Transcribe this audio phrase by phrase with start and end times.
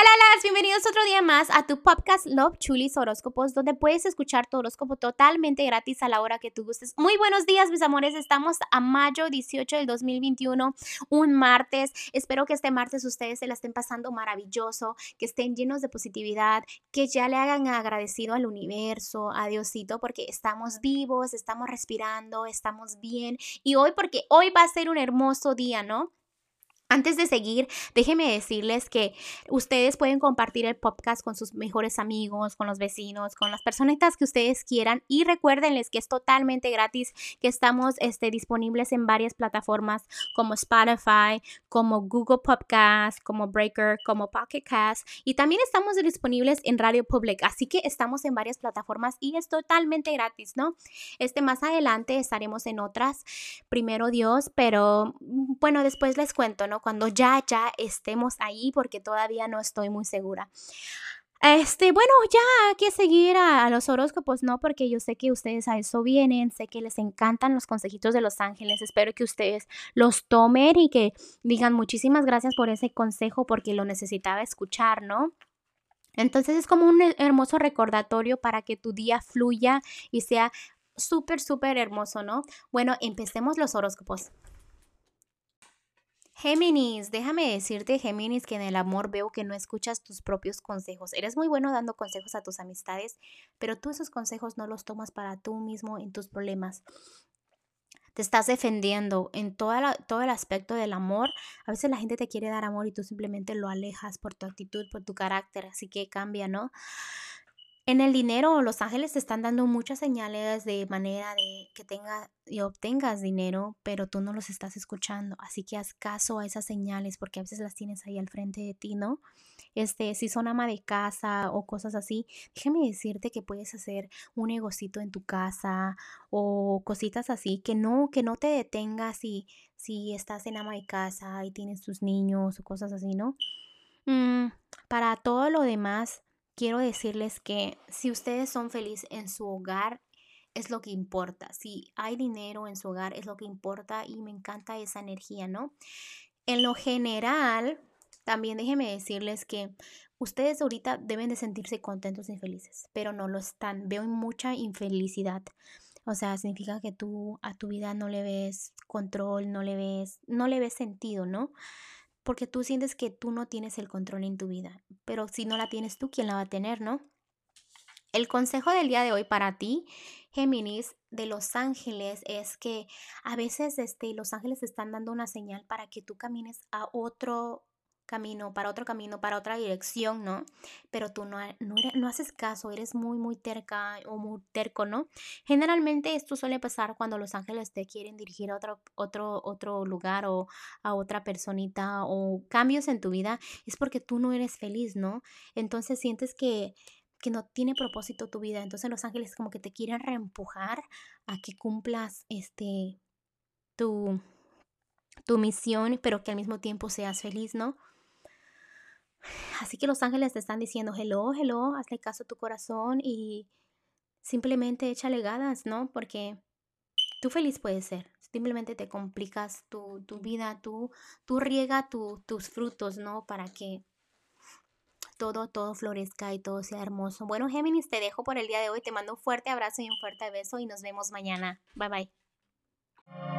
[0.00, 4.46] Hola, las bienvenidos otro día más a tu podcast Love Chulis Horóscopos, donde puedes escuchar
[4.46, 6.94] tu horóscopo totalmente gratis a la hora que tú gustes.
[6.96, 8.14] Muy buenos días, mis amores.
[8.14, 10.76] Estamos a mayo 18 del 2021,
[11.08, 11.92] un martes.
[12.12, 16.62] Espero que este martes ustedes se la estén pasando maravilloso, que estén llenos de positividad,
[16.92, 23.00] que ya le hagan agradecido al universo, a Diosito, porque estamos vivos, estamos respirando, estamos
[23.00, 23.36] bien.
[23.64, 26.12] Y hoy, porque hoy va a ser un hermoso día, ¿no?
[26.90, 29.12] Antes de seguir, déjenme decirles que
[29.50, 34.16] ustedes pueden compartir el podcast con sus mejores amigos, con los vecinos, con las personitas
[34.16, 37.12] que ustedes quieran y recuérdenles que es totalmente gratis,
[37.42, 44.30] que estamos este, disponibles en varias plataformas como Spotify, como Google Podcast, como Breaker, como
[44.30, 49.16] Pocket Cast y también estamos disponibles en Radio Public, así que estamos en varias plataformas
[49.20, 50.74] y es totalmente gratis, ¿no?
[51.18, 53.26] Este más adelante estaremos en otras,
[53.68, 56.77] primero Dios, pero mm, bueno, después les cuento, ¿no?
[56.80, 60.48] Cuando ya, ya estemos ahí, porque todavía no estoy muy segura.
[61.40, 64.58] Este, bueno, ya hay que seguir a, los horóscopos, ¿no?
[64.58, 68.20] Porque yo sé que ustedes a eso vienen, sé que les encantan los consejitos de
[68.20, 71.12] los ángeles, espero que ustedes los tomen y que
[71.44, 75.32] digan muchísimas gracias por ese consejo porque lo necesitaba escuchar, ¿no?
[76.14, 80.50] Entonces es como un hermoso recordatorio para que tu día fluya y sea
[80.96, 82.42] súper, súper hermoso, ¿no?
[82.72, 84.32] Bueno, empecemos los horóscopos.
[86.40, 91.12] Géminis, déjame decirte, Géminis, que en el amor veo que no escuchas tus propios consejos.
[91.14, 93.18] Eres muy bueno dando consejos a tus amistades,
[93.58, 96.84] pero tú esos consejos no los tomas para tú mismo en tus problemas.
[98.14, 101.30] Te estás defendiendo en toda todo el aspecto del amor.
[101.66, 104.46] A veces la gente te quiere dar amor y tú simplemente lo alejas por tu
[104.46, 106.70] actitud, por tu carácter, así que cambia, ¿no?
[107.88, 112.30] En el dinero, los ángeles te están dando muchas señales de manera de que tenga
[112.44, 115.36] y obtengas dinero, pero tú no los estás escuchando.
[115.38, 118.60] Así que haz caso a esas señales porque a veces las tienes ahí al frente
[118.60, 119.22] de ti, ¿no?
[119.74, 124.48] Este, si son ama de casa o cosas así, déjame decirte que puedes hacer un
[124.48, 125.96] negocito en tu casa
[126.28, 129.46] o cositas así que no que no te detengas si
[129.76, 133.38] si estás en ama de casa y tienes tus niños o cosas así, ¿no?
[134.04, 134.48] Mm,
[134.88, 136.20] para todo lo demás
[136.58, 140.00] quiero decirles que si ustedes son felices en su hogar,
[140.54, 141.52] es lo que importa.
[141.52, 145.46] Si hay dinero en su hogar, es lo que importa y me encanta esa energía,
[145.46, 145.72] ¿no?
[146.46, 147.80] En lo general,
[148.24, 149.70] también déjenme decirles que
[150.18, 153.88] ustedes ahorita deben de sentirse contentos y felices, pero no lo están.
[153.88, 155.44] Veo mucha infelicidad.
[156.04, 160.18] O sea, significa que tú a tu vida no le ves control, no le ves,
[160.26, 161.52] no le ves sentido, ¿no?
[162.28, 165.56] Porque tú sientes que tú no tienes el control en tu vida, pero si no
[165.56, 167.00] la tienes tú, ¿quién la va a tener, no?
[168.12, 169.86] El consejo del día de hoy para ti,
[170.32, 172.86] Géminis, de los ángeles, es que
[173.24, 177.64] a veces este, los ángeles están dando una señal para que tú camines a otro
[178.08, 180.44] camino, para otro camino, para otra dirección, ¿no?
[180.90, 185.08] Pero tú no, no, no, haces caso, eres muy, muy terca o muy terco, ¿no?
[185.44, 190.24] Generalmente esto suele pasar cuando los ángeles te quieren dirigir a otro, otro, otro lugar
[190.26, 190.48] o
[190.82, 195.22] a otra personita o cambios en tu vida, es porque tú no eres feliz, ¿no?
[195.54, 196.74] Entonces sientes que
[197.20, 198.62] que no tiene propósito tu vida.
[198.62, 200.84] Entonces los ángeles como que te quieren reempujar
[201.26, 203.00] a que cumplas este
[203.76, 204.20] tu
[205.24, 207.76] tu misión, pero que al mismo tiempo seas feliz, ¿no?
[209.60, 213.48] Así que los ángeles te están diciendo, hello, hello, hazle caso a tu corazón y
[214.22, 215.90] simplemente échale ganas, ¿no?
[215.92, 216.38] Porque
[217.20, 218.10] tú feliz puedes ser.
[218.32, 220.90] Simplemente te complicas tu, vida, tú,
[221.24, 223.24] tú riega tus frutos, ¿no?
[223.26, 223.82] Para que
[225.18, 227.26] todo, todo florezca y todo sea hermoso.
[227.26, 228.80] Bueno, Géminis, te dejo por el día de hoy.
[228.80, 231.60] Te mando un fuerte abrazo y un fuerte beso y nos vemos mañana.
[231.74, 233.37] Bye bye.